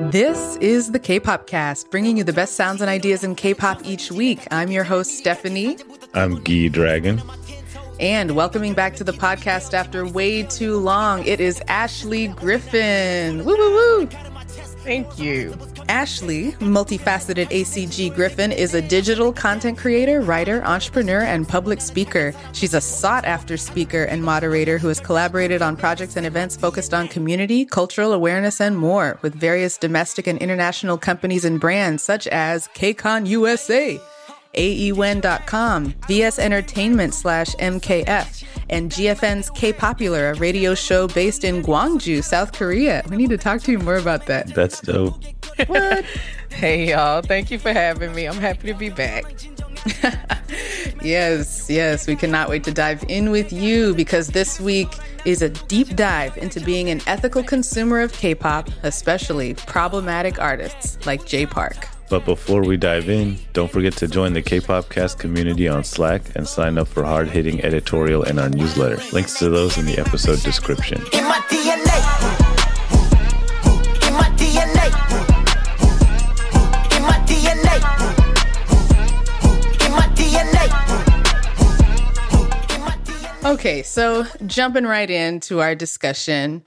[0.00, 4.10] This is the K-pop cast, bringing you the best sounds and ideas in K-pop each
[4.10, 4.44] week.
[4.50, 5.78] I'm your host Stephanie.
[6.14, 7.22] I'm Guy Dragon.
[8.00, 13.44] And welcoming back to the podcast after way too long, it is Ashley Griffin.
[13.44, 14.08] Woo woo woo!
[14.84, 15.56] Thank you.
[15.88, 22.34] Ashley, multifaceted ACG Griffin, is a digital content creator, writer, entrepreneur, and public speaker.
[22.52, 26.92] She's a sought after speaker and moderator who has collaborated on projects and events focused
[26.92, 32.26] on community, cultural awareness, and more with various domestic and international companies and brands such
[32.26, 33.98] as KCON USA.
[34.54, 42.22] AEWen.com, VS Entertainment slash MKF, and GFN's K Popular, a radio show based in Gwangju,
[42.24, 43.02] South Korea.
[43.08, 44.54] We need to talk to you more about that.
[44.54, 45.22] That's dope.
[45.66, 46.04] What?
[46.54, 47.20] Hey, y'all.
[47.20, 48.28] Thank you for having me.
[48.28, 49.24] I'm happy to be back.
[51.02, 54.88] yes, yes, we cannot wait to dive in with you because this week
[55.24, 61.04] is a deep dive into being an ethical consumer of K pop, especially problematic artists
[61.06, 61.88] like Jay Park.
[62.14, 66.22] But before we dive in, don't forget to join the K-pop cast community on Slack
[66.36, 69.02] and sign up for hard-hitting editorial in our newsletter.
[69.12, 71.02] Links to those in the episode description.
[71.12, 71.98] In my DNA.
[74.06, 74.86] In my DNA.
[76.96, 77.78] In my DNA.
[79.84, 80.66] In my DNA.
[82.76, 83.54] In my DNA.
[83.54, 86.64] Okay, so jumping right into our discussion,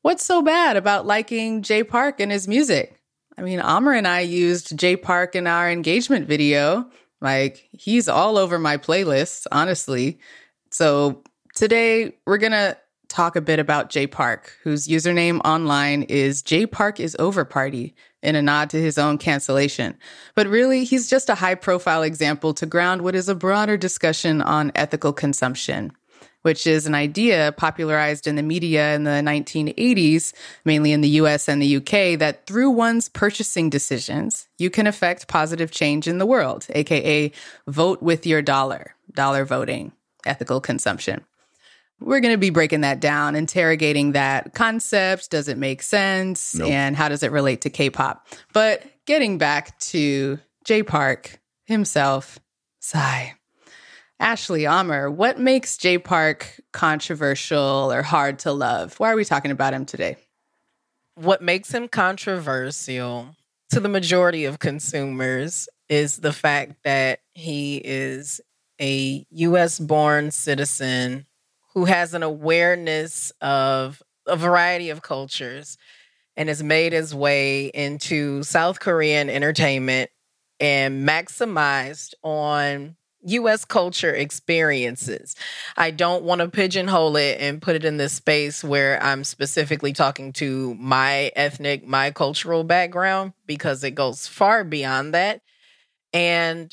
[0.00, 2.95] what's so bad about liking Jay Park and his music?
[3.38, 6.88] I mean, Amr and I used Jay Park in our engagement video.
[7.20, 10.18] Like, he's all over my playlists, honestly.
[10.70, 11.22] So,
[11.54, 12.76] today we're going to
[13.08, 17.94] talk a bit about Jay Park, whose username online is Jay Park is over party
[18.22, 19.96] in a nod to his own cancellation.
[20.34, 24.42] But really, he's just a high profile example to ground what is a broader discussion
[24.42, 25.92] on ethical consumption
[26.46, 30.32] which is an idea popularized in the media in the 1980s,
[30.64, 35.26] mainly in the US and the UK, that through one's purchasing decisions, you can affect
[35.26, 37.32] positive change in the world, aka
[37.66, 39.90] vote with your dollar, dollar voting,
[40.24, 41.24] ethical consumption.
[41.98, 45.32] We're going to be breaking that down, interrogating that concept.
[45.32, 46.54] Does it make sense?
[46.54, 46.70] Nope.
[46.70, 48.24] And how does it relate to K pop?
[48.52, 52.38] But getting back to Jay Park himself,
[52.78, 53.35] sigh.
[54.18, 58.98] Ashley Amr, what makes Jay Park controversial or hard to love?
[58.98, 60.16] Why are we talking about him today?
[61.14, 63.36] What makes him controversial
[63.70, 68.40] to the majority of consumers is the fact that he is
[68.80, 71.26] a US born citizen
[71.74, 75.76] who has an awareness of a variety of cultures
[76.36, 80.10] and has made his way into South Korean entertainment
[80.58, 85.34] and maximized on US culture experiences.
[85.76, 89.92] I don't want to pigeonhole it and put it in this space where I'm specifically
[89.92, 95.42] talking to my ethnic, my cultural background, because it goes far beyond that.
[96.12, 96.72] And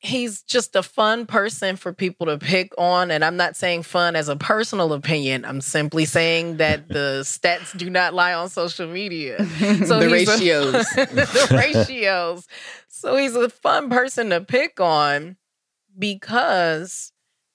[0.00, 3.10] he's just a fun person for people to pick on.
[3.10, 5.44] And I'm not saying fun as a personal opinion.
[5.44, 9.44] I'm simply saying that the stats do not lie on social media.
[9.84, 10.72] So the he's a- ratios.
[10.94, 12.48] the ratios.
[12.88, 15.36] So he's a fun person to pick on
[16.00, 17.12] because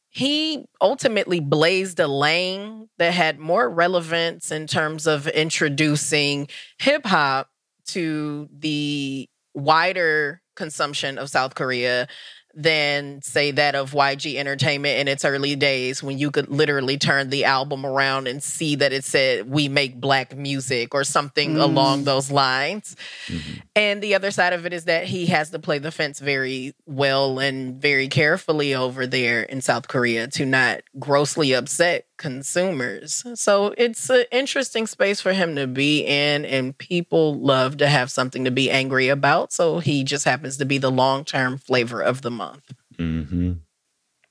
[0.09, 6.47] he ultimately blazed a lane that had more relevance in terms of introducing
[6.79, 7.49] hip hop
[7.87, 12.07] to the wider consumption of South Korea
[12.55, 17.29] than say that of YG Entertainment in its early days when you could literally turn
[17.29, 21.61] the album around and see that it said we make black music or something Mm.
[21.61, 22.95] along those lines.
[23.27, 23.61] Mhm.
[23.75, 26.73] And the other side of it is that he has to play the fence very
[26.85, 33.23] well and very carefully over there in South Korea to not grossly upset consumers.
[33.35, 38.11] So it's an interesting space for him to be in, and people love to have
[38.11, 39.51] something to be angry about.
[39.51, 42.73] So he just happens to be the long term flavor of the month.
[42.97, 43.53] hmm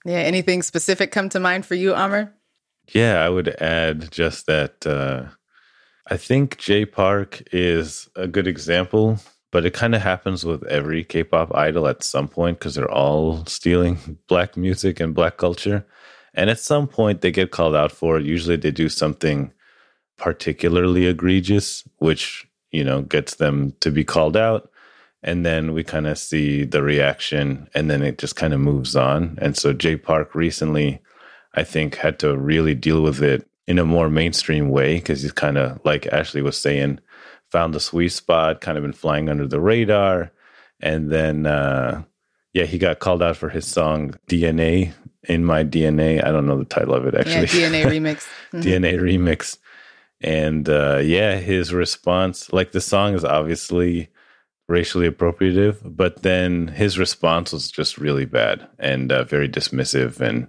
[0.04, 2.32] yeah, anything specific come to mind for you, Amr?
[2.92, 5.28] Yeah, I would add just that uh,
[6.10, 9.18] I think Jay Park is a good example,
[9.50, 12.90] but it kind of happens with every K pop idol at some point because they're
[12.90, 15.86] all stealing black music and black culture.
[16.34, 18.26] And at some point, they get called out for it.
[18.26, 19.52] Usually, they do something
[20.16, 24.70] particularly egregious, which, you know, gets them to be called out.
[25.22, 28.94] And then we kind of see the reaction, and then it just kind of moves
[28.94, 29.38] on.
[29.40, 31.00] And so, Jay Park recently,
[31.54, 35.32] I think, had to really deal with it in a more mainstream way because he's
[35.32, 37.00] kind of, like Ashley was saying,
[37.50, 40.32] found the sweet spot, kind of been flying under the radar.
[40.80, 42.02] And then, uh,
[42.52, 44.92] yeah, he got called out for his song DNA
[45.28, 46.24] in my DNA.
[46.24, 47.60] I don't know the title of it actually.
[47.60, 48.26] Yeah, DNA remix.
[48.52, 48.62] Mhm.
[48.62, 49.58] DNA remix
[50.20, 54.08] And uh, yeah, his response, like the song is obviously
[54.68, 60.46] racially appropriative, but then his response was just really bad and uh, very dismissive and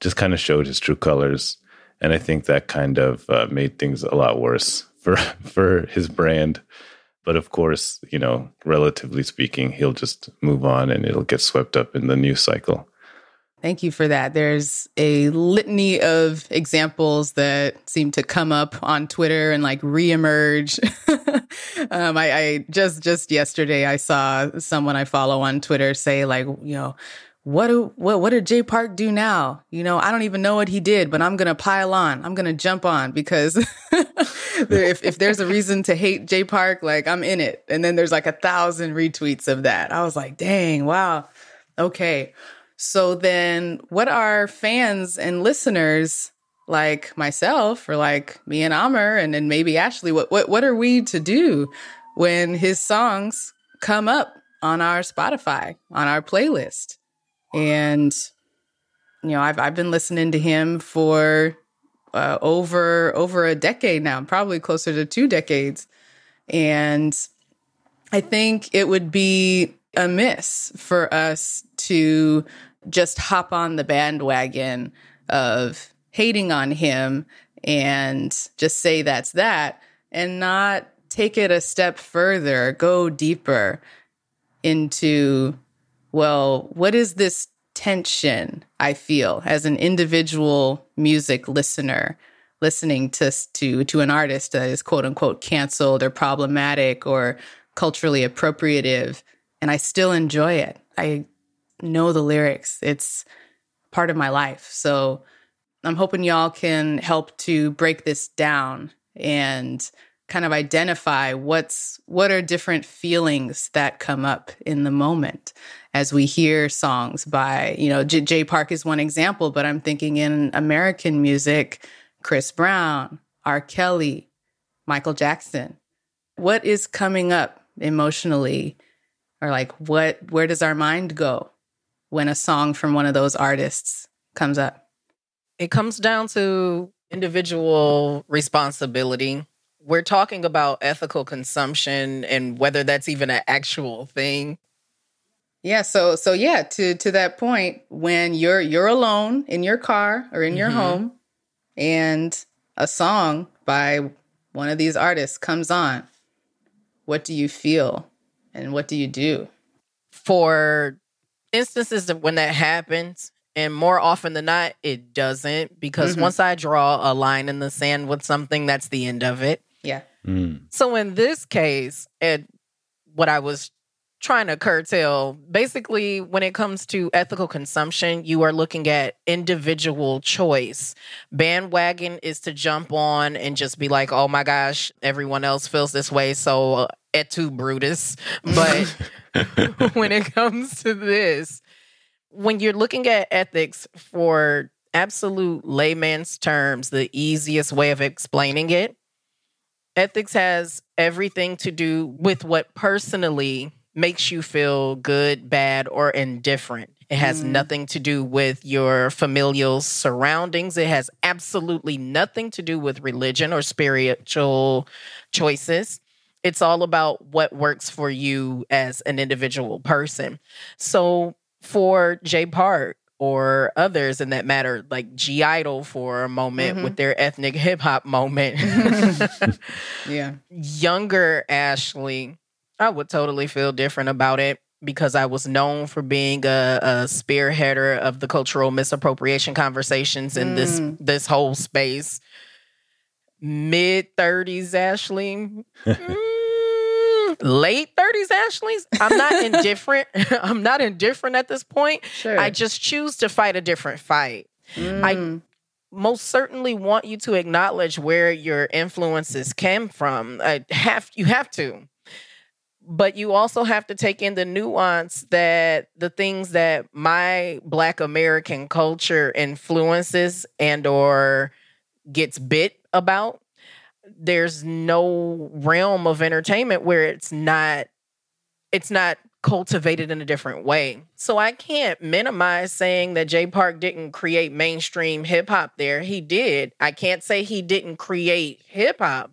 [0.00, 1.58] just kind of showed his true colors.
[2.00, 6.08] And I think that kind of uh, made things a lot worse for for his
[6.08, 6.60] brand.
[7.26, 11.76] But of course, you know, relatively speaking, he'll just move on and it'll get swept
[11.76, 12.88] up in the news cycle.
[13.62, 14.32] Thank you for that.
[14.32, 20.78] There's a litany of examples that seem to come up on Twitter and like reemerge.
[21.90, 26.46] um, I, I just just yesterday I saw someone I follow on Twitter say like,
[26.46, 26.96] you know,
[27.42, 29.62] what do what what did Jay Park do now?
[29.70, 32.24] You know, I don't even know what he did, but I'm gonna pile on.
[32.24, 33.56] I'm gonna jump on because
[33.92, 37.64] if if there's a reason to hate Jay Park, like I'm in it.
[37.68, 39.92] And then there's like a thousand retweets of that.
[39.92, 41.28] I was like, dang, wow,
[41.78, 42.32] okay.
[42.82, 46.32] So then, what are fans and listeners
[46.66, 50.12] like myself, or like me and Amr, and then maybe Ashley?
[50.12, 51.70] What what what are we to do
[52.14, 56.96] when his songs come up on our Spotify on our playlist?
[57.52, 58.16] And
[59.22, 61.58] you know, I've I've been listening to him for
[62.14, 65.86] uh, over over a decade now, probably closer to two decades,
[66.48, 67.14] and
[68.10, 72.44] I think it would be amiss for us to
[72.88, 74.92] just hop on the bandwagon
[75.28, 77.26] of hating on him
[77.62, 83.80] and just say that's that and not take it a step further, go deeper
[84.62, 85.56] into,
[86.12, 92.18] well, what is this tension I feel as an individual music listener?
[92.62, 97.38] listening to to to an artist that is quote unquote canceled or problematic or
[97.74, 99.22] culturally appropriative
[99.60, 100.78] and I still enjoy it.
[100.96, 101.26] I
[101.82, 102.78] know the lyrics.
[102.82, 103.24] It's
[103.92, 104.68] part of my life.
[104.70, 105.24] So
[105.84, 109.88] I'm hoping y'all can help to break this down and
[110.28, 115.52] kind of identify what's what are different feelings that come up in the moment
[115.92, 119.80] as we hear songs by you know J- Jay Park is one example, but I'm
[119.80, 121.86] thinking in American music,
[122.22, 123.60] Chris Brown, R.
[123.60, 124.28] Kelly,
[124.86, 125.76] Michael Jackson.
[126.36, 128.76] What is coming up emotionally,
[129.42, 131.50] or like what where does our mind go
[132.10, 134.88] when a song from one of those artists comes up?
[135.58, 139.44] It comes down to individual responsibility.
[139.82, 144.58] We're talking about ethical consumption and whether that's even an actual thing.
[145.62, 150.26] Yeah, so so yeah, to to that point, when you're you're alone in your car
[150.32, 150.74] or in your Mhm.
[150.74, 151.12] home
[151.76, 152.44] and
[152.76, 154.10] a song by
[154.52, 156.08] one of these artists comes on,
[157.04, 158.06] what do you feel
[158.54, 159.48] and what do you do?
[160.10, 160.98] For
[161.52, 166.20] instances of when that happens, and more often than not, it doesn't, because Mhm.
[166.22, 169.60] once I draw a line in the sand with something, that's the end of it.
[169.82, 170.02] Yeah.
[170.26, 170.66] Mm.
[170.70, 172.46] So in this case, and
[173.14, 173.70] what I was
[174.20, 180.20] trying to curtail, basically, when it comes to ethical consumption, you are looking at individual
[180.20, 180.94] choice.
[181.32, 185.92] Bandwagon is to jump on and just be like, "Oh my gosh, everyone else feels
[185.92, 188.96] this way, so uh, et tu, Brutus." But
[189.94, 191.62] when it comes to this,
[192.30, 198.96] when you're looking at ethics for absolute layman's terms, the easiest way of explaining it
[199.96, 206.90] ethics has everything to do with what personally makes you feel good, bad, or indifferent.
[207.08, 207.46] It has Mm.
[207.46, 210.76] nothing to do with your familial surroundings.
[210.76, 214.86] It has absolutely nothing to do with religion or spiritual
[215.32, 216.00] choices.
[216.44, 220.38] It's all about what works for you as an individual person.
[220.76, 226.82] So for Jay Park or others in that matter, like (G)I-DLE for a moment Mhm.
[226.84, 228.56] with their ethnic hip hop moment,
[230.08, 230.36] Yeah.
[230.48, 232.38] younger Ashley,
[232.80, 236.88] I would totally feel different about it because I was known for being a, a
[237.04, 240.96] spearheader of the cultural misappropriation conversations in this Mm.
[240.98, 242.20] this whole space.
[243.40, 245.64] Mid thirties, Ashley.
[245.86, 248.74] Mm, late thirties, Ashley.
[249.00, 250.08] I'm not indifferent.
[250.42, 252.04] I'm not indifferent at this point.
[252.04, 252.38] Sure.
[252.38, 255.42] I just choose to fight a different fight Mm.
[255.92, 260.40] most certainly want you to acknowledge where your influences came from.
[260.42, 261.88] I have you have to.
[262.82, 268.00] But you also have to take in the nuance that the things that my black
[268.00, 271.52] American culture influences and or
[272.10, 273.42] gets bit about,
[274.18, 277.86] there's no realm of entertainment where it's not
[278.72, 281.02] it's not cultivated in a different way.
[281.16, 286.02] So I can't minimize saying that Jay Park didn't create mainstream hip hop there.
[286.02, 286.72] He did.
[286.78, 289.32] I can't say he didn't create hip hop.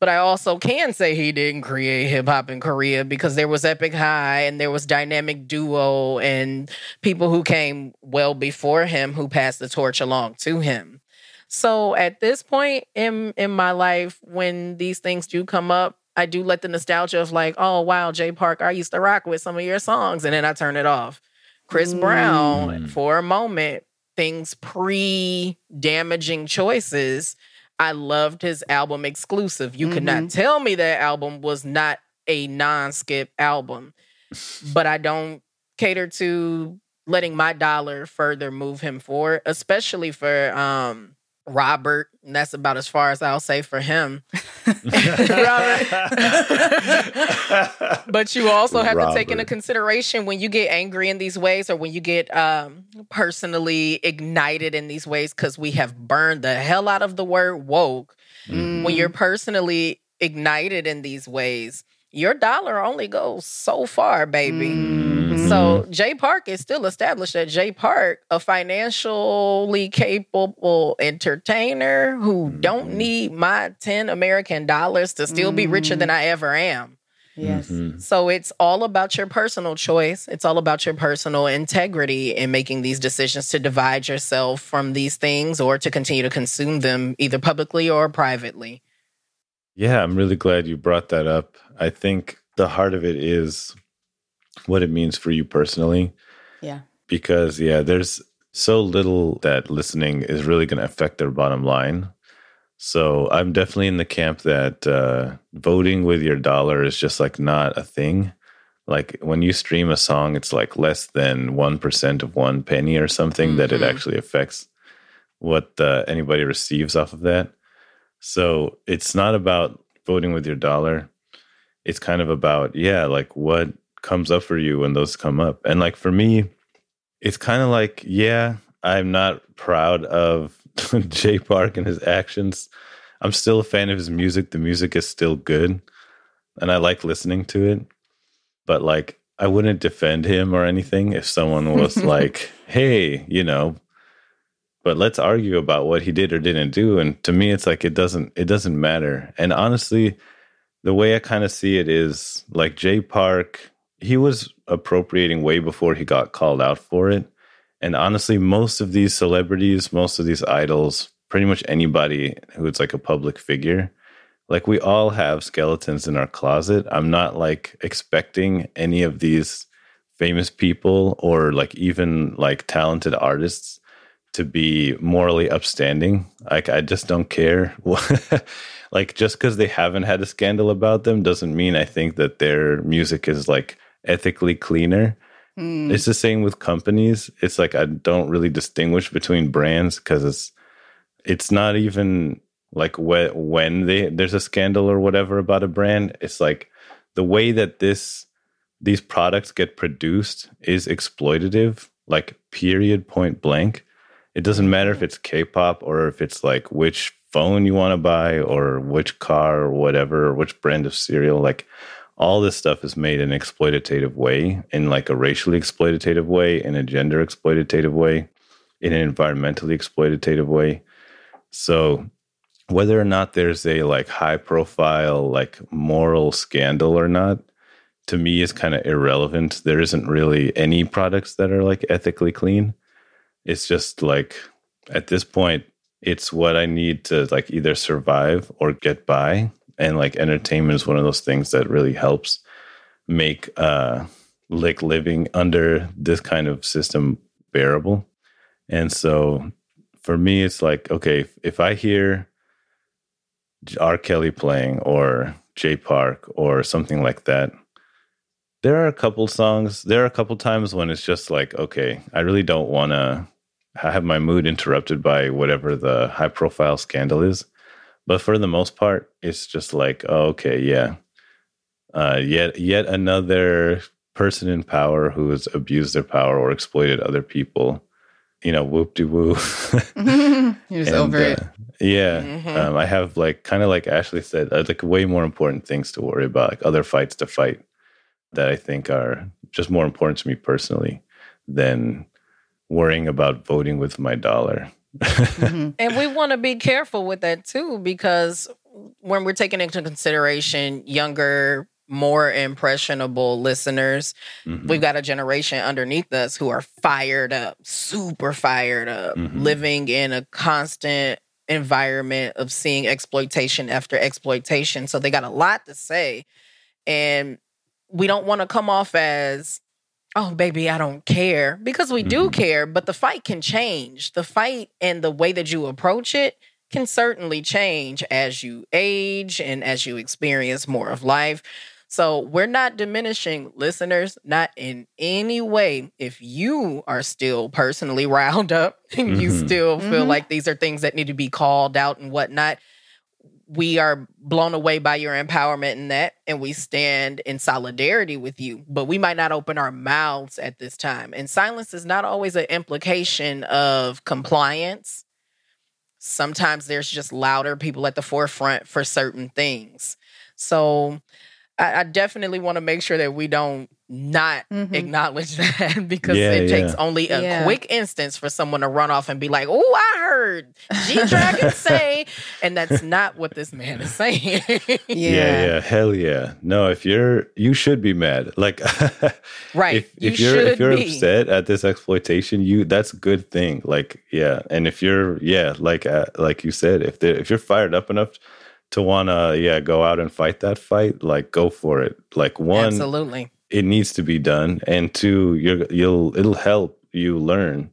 [0.00, 3.64] But I also can say he didn't create hip hop in Korea because there was
[3.64, 6.70] Epic High and there was Dynamic Duo and
[7.02, 11.00] people who came well before him who passed the torch along to him.
[11.48, 16.26] So at this point in in my life, when these things do come up, I
[16.26, 19.40] do let the nostalgia of like, oh wow, Jay Park, I used to rock with
[19.40, 21.20] some of your songs, and then I turn it off.
[21.66, 22.90] Chris Brown, Mm.
[22.90, 23.84] for a moment,
[24.16, 27.34] things pre damaging choices.
[27.78, 29.76] I loved his album exclusive.
[29.76, 33.94] You could not tell me that album was not a non skip album,
[34.72, 35.42] but I don't
[35.78, 41.16] cater to letting my dollar further move him forward, especially for um
[41.50, 42.08] Robert.
[42.24, 44.22] And that's about as far as I'll say for him.
[48.08, 51.70] But you also have to take into consideration when you get angry in these ways
[51.70, 56.54] or when you get um, personally ignited in these ways, because we have burned the
[56.54, 58.16] hell out of the word woke.
[58.84, 64.68] When you're personally ignited in these ways, your dollar only goes so far, baby.
[65.38, 65.48] Mm-hmm.
[65.48, 72.88] So Jay Park is still established at Jay Park, a financially capable entertainer who don't
[72.88, 72.98] mm-hmm.
[72.98, 76.18] need my 10 American dollars to still be richer than mm-hmm.
[76.18, 76.98] I ever am.
[77.36, 77.68] Yes.
[77.68, 77.98] Mm-hmm.
[77.98, 80.26] So it's all about your personal choice.
[80.26, 85.16] It's all about your personal integrity in making these decisions to divide yourself from these
[85.16, 88.82] things or to continue to consume them either publicly or privately.
[89.76, 91.56] Yeah, I'm really glad you brought that up.
[91.78, 93.76] I think the heart of it is
[94.66, 96.12] what it means for you personally.
[96.60, 96.80] Yeah.
[97.06, 98.20] Because, yeah, there's
[98.52, 102.08] so little that listening is really going to affect their bottom line.
[102.76, 107.38] So I'm definitely in the camp that uh, voting with your dollar is just like
[107.38, 108.32] not a thing.
[108.86, 113.08] Like when you stream a song, it's like less than 1% of one penny or
[113.08, 113.88] something that it Mhm.
[113.90, 114.68] actually affects
[115.40, 117.52] what uh, anybody receives off of that.
[118.20, 121.08] So it's not about voting with your dollar.
[121.84, 123.68] It's kind of about, yeah, like what
[124.02, 125.64] comes up for you when those come up.
[125.64, 126.50] And like for me,
[127.20, 130.58] it's kind of like, yeah, I'm not proud of
[131.08, 132.68] Jay Park and his actions.
[133.20, 134.50] I'm still a fan of his music.
[134.50, 135.80] The music is still good.
[136.60, 137.86] And I like listening to it.
[138.66, 143.76] But like, I wouldn't defend him or anything if someone was like, hey, you know,
[144.88, 147.84] but let's argue about what he did or didn't do and to me it's like
[147.84, 150.16] it doesn't it doesn't matter and honestly
[150.82, 155.58] the way i kind of see it is like jay park he was appropriating way
[155.58, 157.30] before he got called out for it
[157.80, 162.94] and honestly most of these celebrities most of these idols pretty much anybody who's like
[162.94, 163.90] a public figure
[164.48, 169.66] like we all have skeletons in our closet i'm not like expecting any of these
[170.18, 173.78] famous people or like even like talented artists
[174.32, 176.26] to be morally upstanding.
[176.50, 177.74] Like I just don't care.
[178.92, 182.38] like just because they haven't had a scandal about them doesn't mean I think that
[182.38, 185.16] their music is like ethically cleaner.
[185.58, 185.92] Mm.
[185.92, 187.30] It's the same with companies.
[187.42, 190.52] It's like I don't really distinguish between brands because it's
[191.24, 192.40] it's not even
[192.72, 196.16] like whe- when they there's a scandal or whatever about a brand.
[196.20, 196.70] It's like
[197.14, 198.26] the way that this
[198.80, 203.84] these products get produced is exploitative, like period point blank.
[204.34, 207.98] It doesn't matter if it's K-pop or if it's like which phone you want to
[207.98, 211.40] buy or which car or whatever or which brand of cereal.
[211.40, 211.66] Like
[212.18, 216.62] all this stuff is made in an exploitative way, in like a racially exploitative way,
[216.62, 218.28] in a gender exploitative way,
[218.80, 220.82] in an environmentally exploitative way.
[221.50, 222.08] So
[222.68, 227.38] whether or not there's a like high profile like moral scandal or not
[228.08, 229.62] to me is kind of irrelevant.
[229.64, 232.74] There isn't really any products that are like ethically clean.
[233.44, 234.36] It's just like
[234.90, 235.64] at this point
[236.00, 240.86] it's what i need to like either survive or get by and like entertainment is
[240.86, 242.40] one of those things that really helps
[243.06, 244.04] make uh
[244.50, 247.18] like living under this kind of system
[247.52, 248.06] bearable
[248.68, 249.50] and so
[250.00, 252.28] for me it's like okay if, if i hear
[253.80, 253.98] R.
[253.98, 257.52] Kelly playing or Jay Park or something like that.
[258.62, 262.00] There are a couple songs, there are a couple times when it's just like, okay,
[262.12, 263.26] I really don't want to
[263.76, 267.44] have my mood interrupted by whatever the high profile scandal is.
[268.08, 270.96] But for the most part, it's just like, oh, okay, yeah.
[271.92, 273.82] Uh, yet yet another
[274.14, 277.84] person in power who has abused their power or exploited other people.
[278.42, 279.36] You know, whoop de woo.
[279.96, 280.56] And,
[280.94, 281.40] over it.
[281.40, 281.44] uh,
[281.80, 282.22] yeah.
[282.22, 282.56] Mhm.
[282.56, 285.92] Um, I have like kind of like Ashley said, uh, like way more important things
[285.92, 287.60] to worry about, like other fights to fight.
[288.32, 291.02] that I think are just more important to me personally
[291.48, 292.06] than
[292.68, 294.70] worrying about voting with my dollar.
[294.98, 295.74] Mhm.
[295.78, 298.48] And we want to be careful with that too, because
[299.00, 304.14] when we're taking into consideration younger, more impressionable listeners,
[304.46, 304.68] Mhm.
[304.68, 309.42] we've got a generation underneath us who are fired up, super fired up, Mhm.
[309.42, 314.86] living in a constant environment of seeing exploitation after exploitation.
[314.86, 316.26] So they got a lot to say.
[316.86, 317.38] And
[317.90, 319.62] we don't want to come off as,
[320.16, 322.32] oh, baby, I don't care, because we do Mhm.
[322.32, 324.12] care, but the fight can change.
[324.12, 326.36] The fight and the way that you approach it
[326.70, 331.42] can certainly change as you age and as you experience more of life.
[331.90, 335.90] So we're not diminishing listeners, not in any way.
[335.98, 339.46] If you are still personally riled up and you Mhm.
[339.46, 340.08] still feel Mhm.
[340.08, 342.58] like these are things that need to be called out and whatnot,
[343.48, 348.40] we are blown away by your empowerment in that and we stand in solidarity with
[348.40, 348.62] you.
[348.68, 351.14] But we might not open our mouths at this time.
[351.16, 355.06] And silence is not always an implication of compliance.
[355.98, 359.96] Sometimes there's just louder people at the forefront for certain things.
[360.36, 361.00] So
[361.58, 364.74] I, I definitely want to make sure that we don't not Mhm.
[364.74, 366.76] acknowledge that because Yeah, it takes yeah.
[366.78, 367.44] only a Yeah.
[367.44, 370.54] quick instance for someone to run off and be like, "Oh, I heard
[370.86, 372.04] G Dragon say,"
[372.42, 374.42] and that's not what this man is saying.
[374.68, 374.76] Yeah.
[374.88, 376.34] yeah, yeah, hell yeah.
[376.42, 378.30] No, if you're, you should be mad.
[378.36, 378.60] Like,
[379.54, 379.76] Right.
[379.76, 380.84] If, You if you're if you're be.
[380.84, 383.62] upset at this exploitation, you that's a good thing.
[383.64, 387.38] Like, yeah, and if you're, yeah, like uh, like you said, if they if you're
[387.38, 388.10] fired up enough
[388.70, 391.96] to wanna, yeah, go out and fight that fight, like go for it.
[392.14, 393.30] Like one, Absolutely.
[393.50, 397.70] it needs to be done, and two, you're you'll it'll help you learn,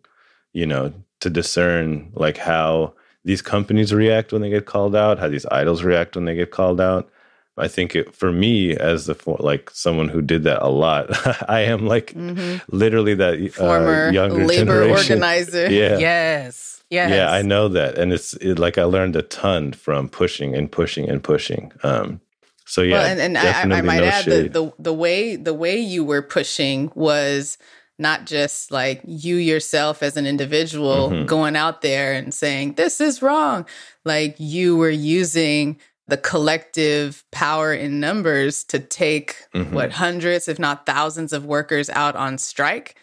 [0.54, 5.28] you know, to discern like how these companies react when they get called out, how
[5.28, 7.10] these idols react when they get called out.
[7.58, 11.08] I think it, for me, as the like someone who did that a lot,
[11.50, 12.62] I am like Mhm.
[12.70, 15.18] literally that uh, Former younger labor generation.
[15.24, 15.72] organizer.
[15.72, 16.72] Yeah, Yes.
[16.92, 17.10] Yes.
[17.10, 20.72] yeah, I know that, and it's it, like I learned a ton from pushing and
[20.72, 21.72] pushing and pushing.
[21.82, 22.22] Um,
[22.66, 25.54] so yeah, well, and, and I, I might no add the, the the way the
[25.54, 27.58] way you were pushing was
[27.98, 31.26] not just like you yourself as an individual Mhm.
[31.26, 33.65] going out there and saying this is wrong.
[34.04, 39.72] Like you were using the collective power in numbers to take Mhm.
[39.72, 42.96] what hundreds, if not thousands, of workers out on strike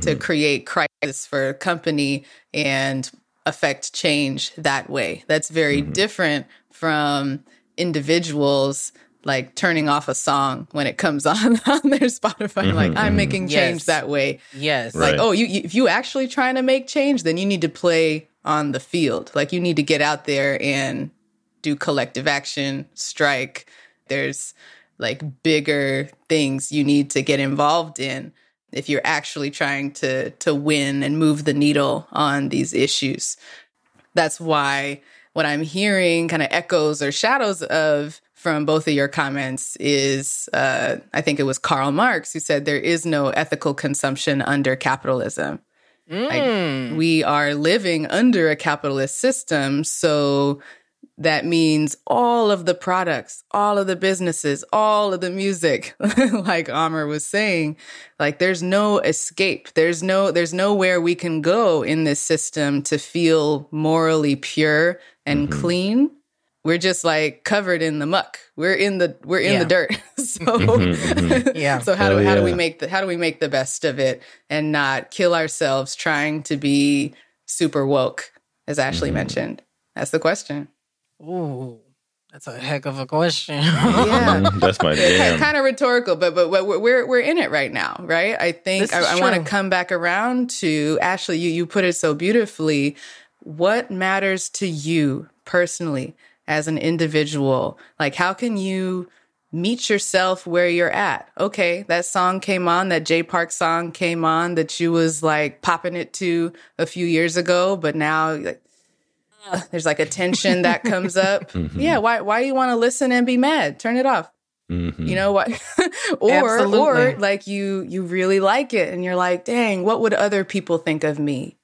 [0.00, 0.20] to Mhm.
[0.20, 3.10] create crisis for a company and
[3.46, 5.24] affect change that way.
[5.28, 5.92] That's very Mhm.
[5.92, 7.44] different from
[7.76, 8.92] individuals
[9.24, 12.72] like turning off a song when it comes on on their Spotify.
[12.72, 13.16] Like Mhm, I'm mhm.
[13.16, 13.84] making change Yes.
[13.84, 14.38] that way.
[14.52, 14.94] Yes.
[14.94, 15.12] Right.
[15.12, 17.68] Like oh, you, you if you actually trying to make change, then you need to
[17.68, 19.30] play on the field.
[19.34, 21.10] Like you need to get out there and
[21.62, 23.70] do collective action, strike.
[24.08, 24.54] There's
[24.98, 28.32] like bigger things you need to get involved in
[28.72, 33.36] if you're actually trying to to win and move the needle on these issues.
[34.14, 35.00] That's why
[35.32, 40.48] what I'm hearing kind of echoes or shadows of from both of your comments is
[40.52, 44.76] uh, I think it was Karl Marx who said there is no ethical consumption under
[44.76, 45.60] capitalism.
[46.10, 46.96] Mm.
[46.96, 49.84] We are living under a capitalist system.
[49.84, 50.62] So
[51.20, 55.96] that means all of the products, all of the businesses, all of the music,
[56.32, 57.76] like Amr was saying,
[58.20, 59.72] like there's no escape.
[59.74, 65.48] There's no, there's nowhere we can go in this system to feel morally pure and
[65.48, 65.60] Mhm.
[65.60, 66.10] clean.
[66.64, 68.38] We're just like covered in the muck.
[68.56, 69.58] We're in the, we're in Yeah.
[69.60, 69.90] the dirt.
[70.18, 71.52] so, Mhm, mhm.
[71.56, 71.78] Yeah.
[71.80, 73.84] so how do Hell how do we make the how do we make the best
[73.84, 77.14] of it and not kill ourselves trying to be
[77.46, 78.30] super woke,
[78.68, 79.14] as Ashley Mhm.
[79.14, 79.62] mentioned?
[79.96, 80.68] That's the question.
[81.22, 81.80] Ooh,
[82.32, 83.56] that's a heck of a question.
[83.62, 84.50] Yeah.
[84.54, 85.38] That's my jam.
[85.38, 88.36] kind of rhetorical, but but but we're we're we're in it right now, right?
[88.38, 91.38] I think This I, I want to come back around to Ashley.
[91.38, 92.96] You you put it so beautifully.
[93.40, 96.14] What matters to you personally
[96.46, 97.78] as an individual?
[97.98, 99.08] Like, how can you
[99.50, 101.30] meet yourself where you're at?
[101.40, 105.62] Okay, that song came on, that Jay Park song came on that you was like
[105.62, 108.62] popping it to a few years ago, but now like.
[109.50, 111.52] Ugh, There's like a tension that comes up.
[111.52, 111.72] Mhm.
[111.80, 113.78] Yeah, why why you want to listen and be mad?
[113.78, 114.30] Turn it off
[114.70, 115.08] Mhm.
[115.08, 115.48] you know what
[116.20, 116.78] or Absolutely.
[116.78, 120.76] or like you you really like it and you're like dang what would other people
[120.76, 121.56] think of me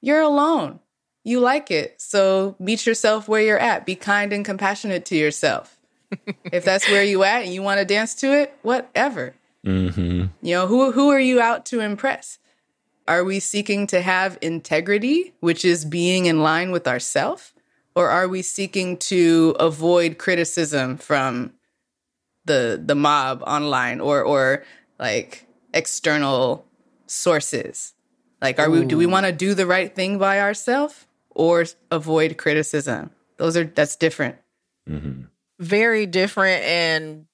[0.00, 0.80] you're alone
[1.22, 5.76] you like it so meet yourself where you're at be kind and compassionate to yourself
[6.50, 9.34] if that's where you at and you want to dance to it whatever
[9.66, 10.30] Mhm.
[10.40, 12.38] you know who who are you out to impress
[13.10, 17.52] are we seeking to have integrity which is being in line with ourself
[17.96, 21.52] or are we seeking to avoid criticism from
[22.44, 24.64] the the mob online or or
[24.98, 26.64] like external
[27.06, 27.94] sources?
[28.40, 32.38] Like, are we do we want to do the right thing by ourselves or avoid
[32.38, 33.10] criticism?
[33.36, 34.36] Those are that's different.
[34.86, 35.22] hmm
[35.58, 37.26] very different and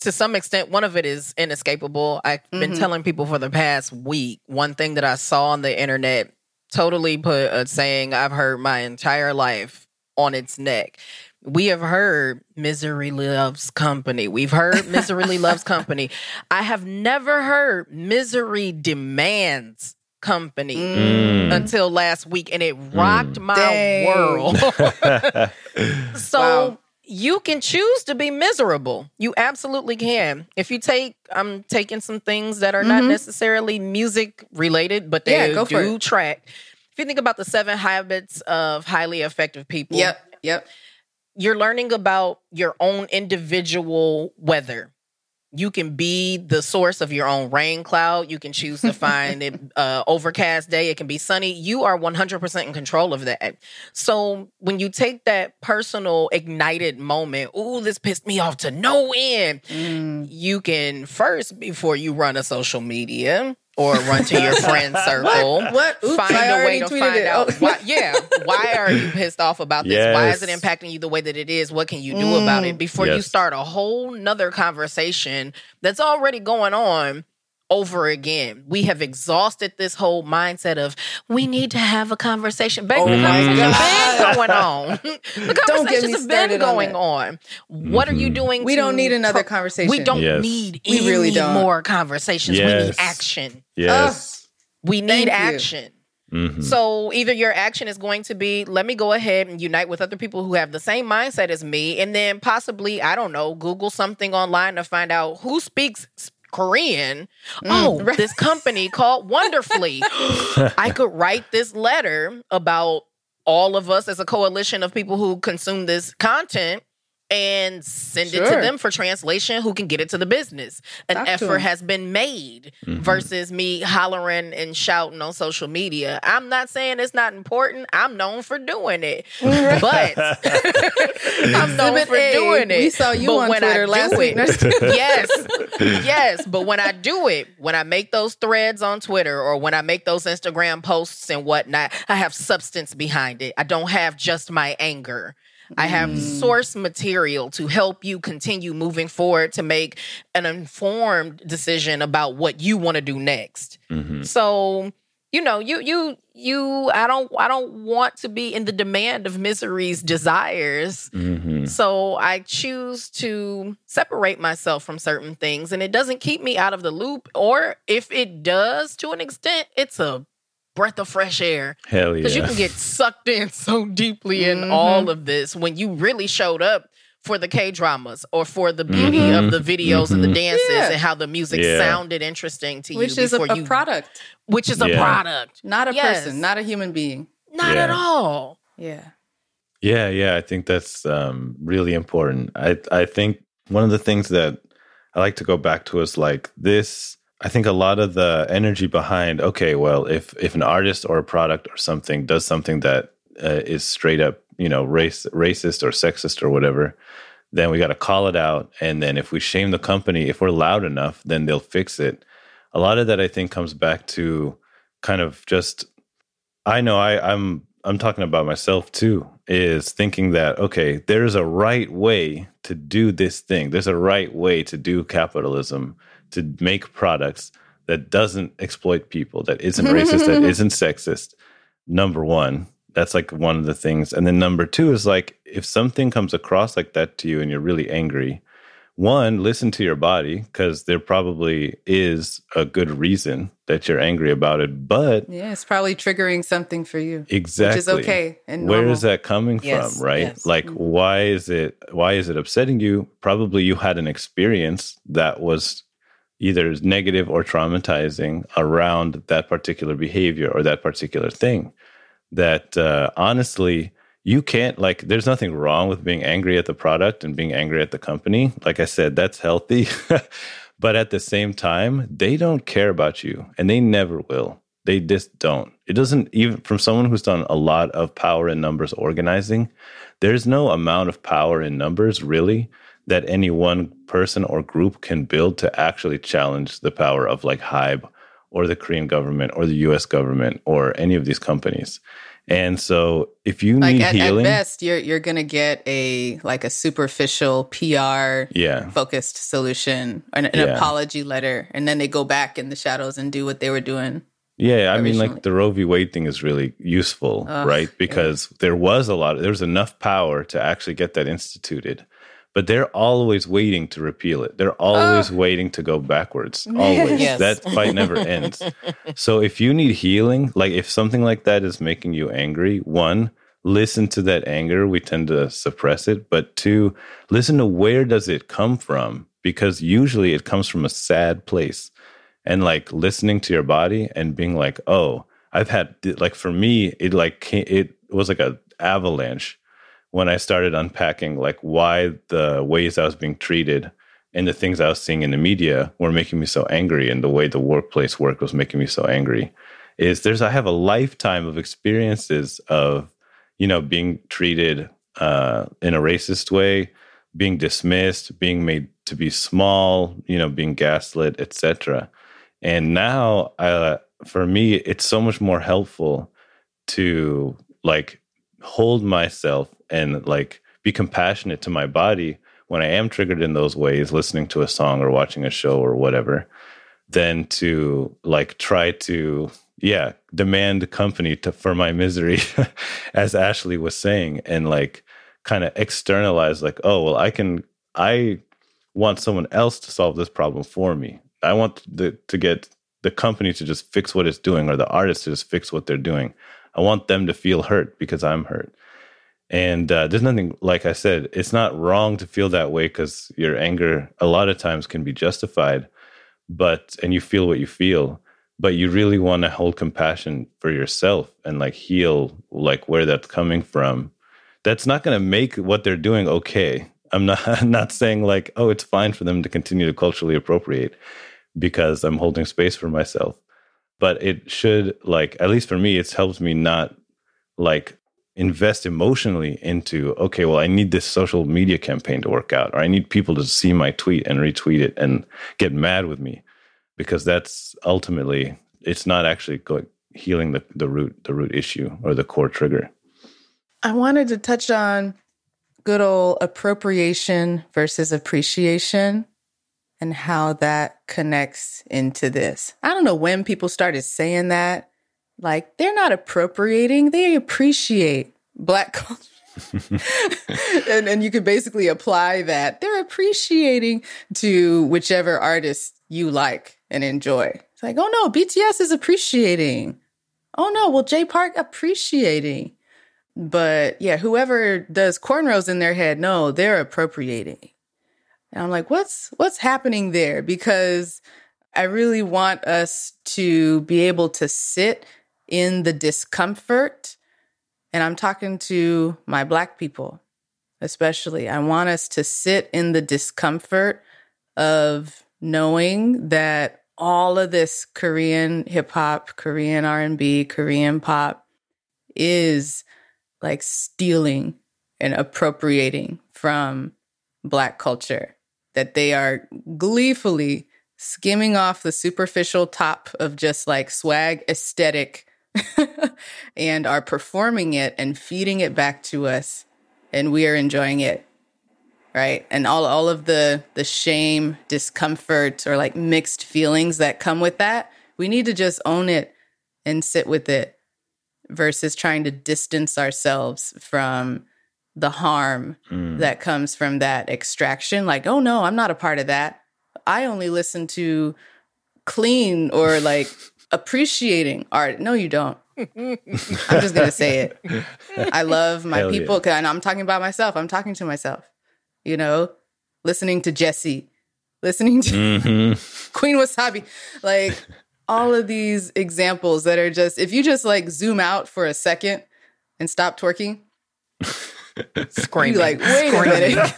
[0.00, 2.78] to some extent one of it is inescapable i've been Mhm.
[2.78, 6.32] telling people for the past week one thing that i saw on the internet
[6.72, 10.98] totally put a saying i've heard my entire life on its neck
[11.42, 16.10] we have heard misery loves company we've heard misery loves company
[16.50, 21.52] i have never heard misery demands company Mm.
[21.54, 24.04] until last week and it rocked my Dang.
[24.06, 24.56] world
[26.16, 26.78] so Wow.
[27.06, 29.08] You can choose to be miserable.
[29.18, 30.46] You absolutely can.
[30.56, 33.08] If you take, I'm taking some things that are not Mhm.
[33.08, 36.42] necessarily music related, but Yeah, they for do track.
[36.46, 40.36] If you think about the seven habits of highly effective people, Yep.
[40.42, 40.66] Yep.
[41.36, 44.92] you're learning about your own individual weather.
[45.56, 48.30] You can be the source of your own rain cloud.
[48.30, 50.90] You can choose to find it uh, overcast day.
[50.90, 51.52] It can be sunny.
[51.52, 53.56] You are 100% in control of that.
[53.92, 59.12] So when you take that personal ignited moment, ooh, this pissed me off to no
[59.16, 59.62] end.
[59.64, 60.26] Mm.
[60.30, 65.60] You can first, before you run a social media or run to your friend circle,
[65.60, 65.98] What?
[66.02, 67.26] Oops, find I a way to find it.
[67.26, 70.14] out why yeah why are you pissed off about this?
[70.14, 71.70] Why is it impacting you the way that it is?
[71.70, 72.70] What can you do about Mm.
[72.70, 77.24] it before you start a whole nother conversation that's already going on
[77.68, 80.94] over again we have exhausted this whole mindset of
[81.28, 84.18] we need to have a conversation baby Oh the conversation's God.
[84.18, 84.88] been going on
[85.48, 86.98] the conversations have been on going that.
[86.98, 88.34] on what are you Mhm.
[88.34, 89.90] doing We don't need another pro- conversation.
[89.90, 90.42] we don't Yes.
[90.42, 91.54] need We any really don't.
[91.54, 94.46] more conversations we need action yes.
[94.84, 95.32] we need Thank you.
[95.32, 95.92] action
[96.32, 96.62] Mhm.
[96.64, 100.00] so either your action is going to be, let me go ahead and unite with
[100.00, 103.54] other people who have the same mindset as me, and then possibly, I don't know,
[103.54, 106.08] Google something online to find out who speaks
[106.56, 107.28] Korean.
[107.62, 107.66] Mm.
[107.66, 108.16] oh, right.
[108.16, 110.02] this company called Wonderfully.
[110.78, 113.02] I could write this letter about
[113.44, 116.82] all of us as a coalition of people who consume this content
[117.30, 120.80] and send it to them for translation who can get it to the business.
[121.08, 121.60] An Talk to effort 'em.
[121.60, 122.98] has been made Mhm.
[123.00, 126.20] versus me hollering and shouting on social media.
[126.22, 127.86] I'm not saying it's not important.
[127.92, 129.26] I'm known for doing it.
[129.40, 130.16] But
[131.54, 132.32] I'm known Exhibit for A.
[132.32, 132.78] doing it.
[132.78, 134.34] We saw you But on when I Twitter do last week.
[134.36, 135.28] it- yes,
[136.04, 136.46] yes.
[136.46, 139.82] But when I do it, when I make those threads on Twitter or when I
[139.82, 143.52] make those Instagram posts and whatnot, I have substance behind it.
[143.58, 145.34] I don't have just my anger.
[145.76, 146.40] I have Mm.
[146.40, 149.98] source material to help you continue moving forward to make
[150.34, 153.78] an informed decision about what you want to do next.
[153.90, 154.24] Mhm.
[154.26, 154.92] So,
[155.32, 159.26] you know, you you you I don't I don't want to be in the demand
[159.26, 161.10] of misery's desires.
[161.12, 161.68] Mhm.
[161.68, 166.74] So I choose to separate myself from certain things and it doesn't keep me out
[166.74, 170.24] of the loop or if it does to an extent, it's a
[170.76, 172.22] breath of fresh air Hell yeah.
[172.22, 174.70] because you can get sucked in so deeply in Mhm.
[174.70, 176.88] all of this when you really showed up
[177.24, 179.38] for the K dramas or for the beauty Mhm.
[179.46, 180.34] of the videos and the Mhm.
[180.34, 180.90] dances Yeah.
[180.92, 181.78] and how the music Yeah.
[181.78, 184.88] sounded interesting to Which you Which is a, before a you product, which is a
[184.90, 185.60] product.
[185.64, 186.24] not a Yes.
[186.24, 187.26] person, not a human being.
[187.52, 187.84] Not Yeah.
[187.84, 188.60] at all.
[188.76, 189.02] Yeah.
[189.82, 192.50] Yeah, yeah, I think that's um, really important.
[192.54, 194.58] I I think one of the things that
[195.14, 197.16] I like to go back to is like this.
[197.40, 201.18] I think a lot of the energy behind okay, well, if if an artist or
[201.18, 205.82] a product or something does something that uh, is straight up, you know, race racist
[205.82, 206.96] or sexist or whatever,
[207.52, 208.72] then we got to call it out.
[208.80, 212.24] And then if we shame the company, if we're loud enough, then they'll fix it.
[212.72, 214.56] A lot of that I think comes back to
[215.02, 215.84] kind of just
[216.64, 221.44] I know I, I'm I'm talking about myself too, is thinking that okay, there's a
[221.44, 223.70] right way to do this thing.
[223.70, 225.96] There's a right way to do capitalism,
[226.32, 227.52] to make products
[227.86, 231.34] that doesn't exploit people, that isn't racist, that isn't sexist.
[231.86, 232.66] Number one.
[232.94, 234.14] That's like one of the things.
[234.14, 237.50] And then number two is like if something comes across like that to you and
[237.50, 238.40] you're really angry,
[238.94, 244.30] one, listen to your body because there probably is a good reason that you're angry
[244.30, 244.88] about it.
[244.88, 248.38] But Yeah, it's probably triggering something for you, exactly, which is okay.
[248.48, 248.94] And where normal.
[248.94, 250.46] is that coming Yes, from right yes.
[250.46, 250.76] like Mhm.
[250.76, 255.82] why is it why is it upsetting you probably you had an experience that was
[256.38, 261.72] either negative or traumatizing around that particular behavior or that particular thing
[262.32, 263.92] that uh, honestly
[264.24, 267.80] you can't like there's nothing wrong with being angry at the product and being angry
[267.80, 268.52] at the company.
[268.64, 269.88] Like i said that's healthy.
[270.78, 274.60] But at the same time they don't care about you and they never will.
[274.84, 275.72] They just don't.
[275.86, 279.70] It doesn't even from someone who's done a lot of power in numbers organizing
[280.20, 282.70] there's no amount of power in numbers really
[283.06, 287.60] that any one person or group can build to actually challenge the power of like
[287.60, 288.08] Hybe
[288.50, 292.00] or the Korean government or the US government or any of these companies.
[292.48, 296.38] And so if you Like need at, at healing, best, you're you're gonna get a
[296.44, 298.88] like a superficial PR yeah.
[298.90, 300.76] focused solution, an, an Yeah.
[300.76, 303.80] apology letter, and then they go back in the shadows and do what they were
[303.80, 304.22] doing.
[304.58, 305.84] Yeah, I mean, like the Roe v.
[305.84, 307.90] Wade thing is really useful, Ugh, right?
[307.98, 312.06] Because there was a lot, of, there was enough power to actually get that instituted,
[312.56, 314.56] but they're always waiting to repeal it.
[314.56, 316.66] They're always waiting to go backwards.
[316.74, 317.20] Always.
[317.20, 317.38] Yes.
[317.38, 318.62] That fight never ends.
[319.14, 323.30] So if you need healing, like if something like that is making you angry, one,
[323.62, 324.88] listen to that anger.
[324.88, 326.96] We tend to suppress it, but two,
[327.28, 329.26] listen to where does it come from?
[329.42, 331.90] Because usually it comes from a sad place
[332.46, 336.94] and like listening to your body and being like, oh, I've had like for me,
[337.00, 339.58] it like it was like a avalanche
[340.16, 343.90] when I started unpacking like why the ways I was being treated
[344.32, 347.22] and the things I was seeing in the media were making me so angry, and
[347.22, 349.52] the way the workplace work was making me so angry.
[349.98, 353.14] Is there's I have a lifetime of experiences of
[353.58, 356.90] you know being treated uh, in a racist way,
[357.36, 362.08] being dismissed, being made to be small, you know, being gaslit, etc.
[362.62, 366.32] And now, uh, for me, it's so much more helpful
[366.86, 368.22] to like
[368.66, 373.76] hold myself and like be compassionate to my body when I am triggered in those
[373.76, 376.48] ways, listening to a song or watching a show or whatever,
[377.08, 382.40] than to like try to yeah demand company to for my misery,
[383.14, 385.04] as Ashley was saying, and like
[385.44, 387.62] kind of externalize like oh well I can
[387.94, 388.40] I
[388.94, 391.20] want someone else to solve this problem for me.
[391.42, 392.68] I want the, to get
[393.02, 395.86] the company to just fix what it's doing or the artist to just fix what
[395.86, 396.34] they're doing.
[396.76, 398.72] I want them to feel hurt because I'm hurt.
[399.48, 403.32] And uh, there's nothing, like I said, it's not wrong to feel that way because
[403.36, 405.86] your anger a lot of times can be justified,
[406.48, 408.20] but, and you feel what you feel,
[408.58, 413.28] but you really want to hold compassion for yourself and like heal like where that's
[413.28, 414.10] coming from.
[414.64, 416.90] That's not going to make what they're doing okay.
[417.12, 420.34] I'm not, I'm not saying like, oh, it's fine for them to continue to culturally
[420.34, 420.94] appropriate
[421.56, 423.36] because I'm holding space for myself.
[423.98, 426.94] But it should like, at least for me, it's helped me not
[427.56, 427.98] like
[428.34, 432.80] invest emotionally into okay well i need this social media campaign to work out or
[432.80, 435.24] i need people to see my tweet and retweet it and
[435.56, 436.42] get mad with me
[436.98, 442.14] because that's ultimately it's not actually going healing the, the root the root issue or
[442.14, 442.90] the core trigger.
[443.82, 445.14] I wanted to touch on
[445.84, 449.26] good old appropriation versus appreciation
[450.00, 452.74] and how that connects into this.
[452.82, 454.90] I don't know when people started saying that.
[455.38, 459.22] Like, they're not appropriating, they appreciate Black culture.
[460.90, 462.80] and, and you could basically apply that.
[462.80, 464.02] They're appreciating
[464.34, 467.52] to whichever artist you like and enjoy.
[467.72, 469.98] It's like, oh no, BTS is appreciating.
[470.56, 472.72] Oh no, well, Jay Park appreciating.
[473.36, 477.70] But yeah, whoever does cornrows in their head, no, they're appropriating.
[478.56, 480.40] And I'm like, what's what's happening there?
[480.40, 481.20] Because
[481.74, 485.04] I really want us to be able to sit
[485.46, 487.18] in the discomfort.
[487.92, 490.22] And I'm talking to my black people,
[490.80, 491.50] especially.
[491.50, 494.02] I want us to sit in the discomfort
[494.56, 501.46] of knowing that all of this Korean hip hop, Korean R&B, Korean pop
[502.14, 502.84] is
[503.42, 504.54] like stealing
[504.98, 506.92] and appropriating from
[507.44, 508.35] black culture
[508.76, 515.26] that they are gleefully skimming off the superficial top of just like swag aesthetic
[516.56, 519.64] and are performing it and feeding it back to us
[520.12, 521.26] and we are enjoying it
[522.14, 522.46] right?
[522.50, 527.58] And all all of the the shame discomfort or like mixed feelings that come with
[527.58, 529.34] that we need to just own it
[529.84, 530.78] and sit with it
[531.48, 534.44] versus trying to distance ourselves from
[534.96, 536.18] the harm Mm.
[536.18, 539.60] that comes from that extraction like oh no i'm not a part of that
[540.06, 541.34] i only listen to
[542.06, 543.28] clean or like
[543.72, 546.18] appreciating art no you don't i'm
[546.80, 547.84] just gonna say it
[548.32, 549.20] i love my Hell yeah.
[549.20, 551.44] people 'cause- and i'm talking about myself i'm talking to myself
[552.04, 552.50] you know
[553.04, 554.06] listening to Jessi
[554.62, 556.12] listening to Mhm.
[556.12, 556.84] Queen Wasabi.
[557.22, 557.56] Like
[558.08, 561.74] all of these examples that are just, if you just like zoom out for a
[561.74, 562.22] second
[562.80, 563.60] and stop twerking,
[565.10, 565.54] Screaming.
[565.54, 566.56] you like, wait a Screaming.
[566.56, 566.76] minute.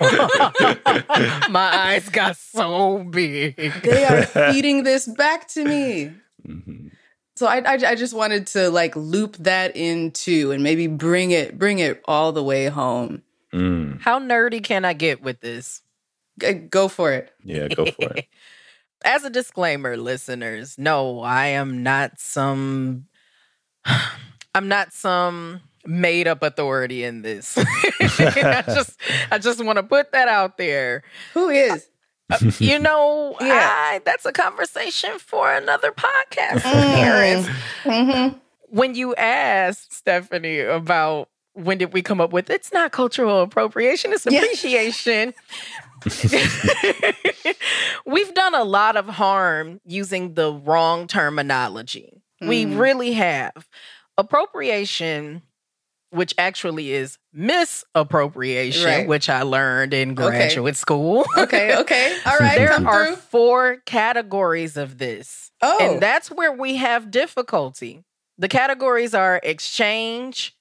[1.50, 3.56] My eyes got so big.
[3.82, 6.12] they are feeding this back to me.
[6.46, 6.90] Mhm.
[7.36, 11.56] So I, I, I just wanted to like loop that into and maybe bring it,
[11.58, 13.98] bring it all the way home Mm.
[14.02, 15.80] How nerdy can I get with this?
[16.38, 17.32] G- Go for it.
[17.42, 18.26] Yeah, go for it.
[19.06, 23.06] As a disclaimer, listeners, no, I am not some
[24.54, 27.56] I'm not some made up authority in this.
[28.00, 29.00] I just
[29.32, 31.02] I just want to put that out there.
[31.34, 31.88] Who is?
[32.60, 33.68] You know, Yeah.
[33.72, 36.60] I, that's a conversation for another podcast.
[36.60, 37.48] Parents.
[37.84, 38.36] Mm-hmm.
[38.68, 44.12] When you asked Stephanie about when did we come up with it's not cultural appropriation,
[44.12, 44.40] it's Yeah.
[44.40, 45.32] appreciation.
[48.06, 52.22] We've done a lot of harm using the wrong terminology.
[52.40, 52.78] We Mm.
[52.78, 53.66] really have.
[54.16, 55.42] Appropriation,
[56.10, 59.06] which actually is misappropriation, Right.
[59.08, 60.22] which I learned in Okay.
[60.22, 61.26] graduate school.
[61.36, 62.16] Okay, okay.
[62.26, 62.56] All right.
[62.58, 63.16] there are through.
[63.16, 65.50] four categories of this.
[65.62, 65.78] Oh.
[65.80, 68.04] And that's where we have difficulty.
[68.38, 70.54] The categories are exchange,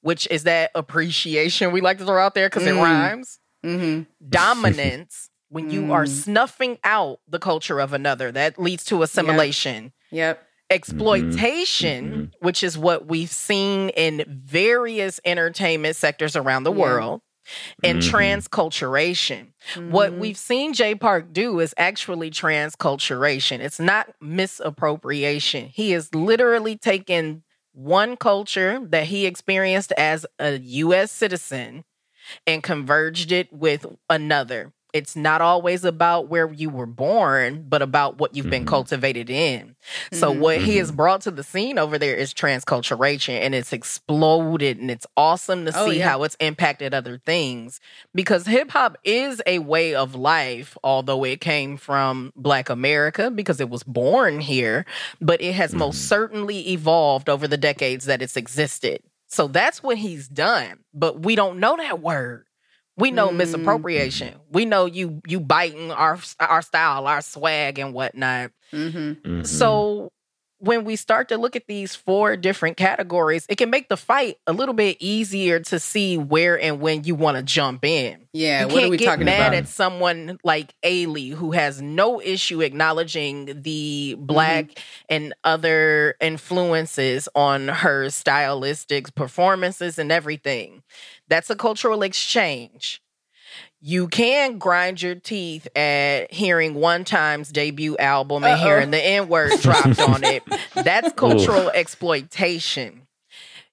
[0.00, 2.82] which is that appreciation we like to throw out there because it Mm.
[2.82, 3.38] rhymes.
[3.64, 4.02] Mm-hmm.
[4.28, 6.08] Dominance, when you are Mm.
[6.08, 9.92] snuffing out the culture of another, that leads to assimilation.
[10.10, 10.42] Yep.
[10.70, 16.78] Exploitation, which is what we've seen in various entertainment sectors around the Yeah.
[16.78, 17.20] world,
[17.82, 18.10] and Mhm.
[18.10, 19.52] transculturation.
[19.90, 20.18] What Mhm.
[20.18, 23.60] we've seen Jay Park do is actually transculturation.
[23.60, 25.68] It's not misappropriation.
[25.68, 31.84] He is literally taken one culture that he experienced as a US citizen
[32.46, 34.72] and converged it with another.
[34.94, 38.68] It's not always about where you were born, but about what you've been Mhm.
[38.68, 39.76] cultivated in.
[40.12, 40.38] So Mhm.
[40.38, 44.90] what he has brought to the scene over there is transculturation and it's exploded and
[44.90, 46.08] it's awesome to see Oh, yeah.
[46.08, 47.80] how it's impacted other things
[48.14, 53.60] because hip hop is a way of life although it came from black America because
[53.60, 54.86] it was born here
[55.20, 56.08] but it has most Mhm.
[56.08, 59.02] certainly evolved over the decades that it's existed.
[59.30, 62.46] So that's what he's done, but we don't know that word.
[62.98, 63.36] We know Mm.
[63.36, 64.34] misappropriation.
[64.52, 68.50] We know you you biting our our style, our swag and whatnot.
[68.72, 69.30] Mm-hmm.
[69.40, 69.46] Mhm.
[69.46, 70.10] So
[70.60, 74.38] when we start to look at these four different categories, it can make the fight
[74.44, 78.26] a little bit easier to see where and when you want to jump in.
[78.32, 78.62] Yeah.
[78.62, 79.54] you what are can't we get talking mad about?
[79.54, 84.82] at someone like Ailee who has no issue acknowledging the black Mm-hmm.
[85.10, 90.82] and other influences on her stylistics, performances and everything.
[91.28, 93.02] That's a cultural exchange.
[93.80, 98.64] You can grind your teeth at hearing one time's debut album and Uh-oh.
[98.64, 100.42] hearing the N word dropped on it.
[100.74, 103.07] That's cultural exploitation.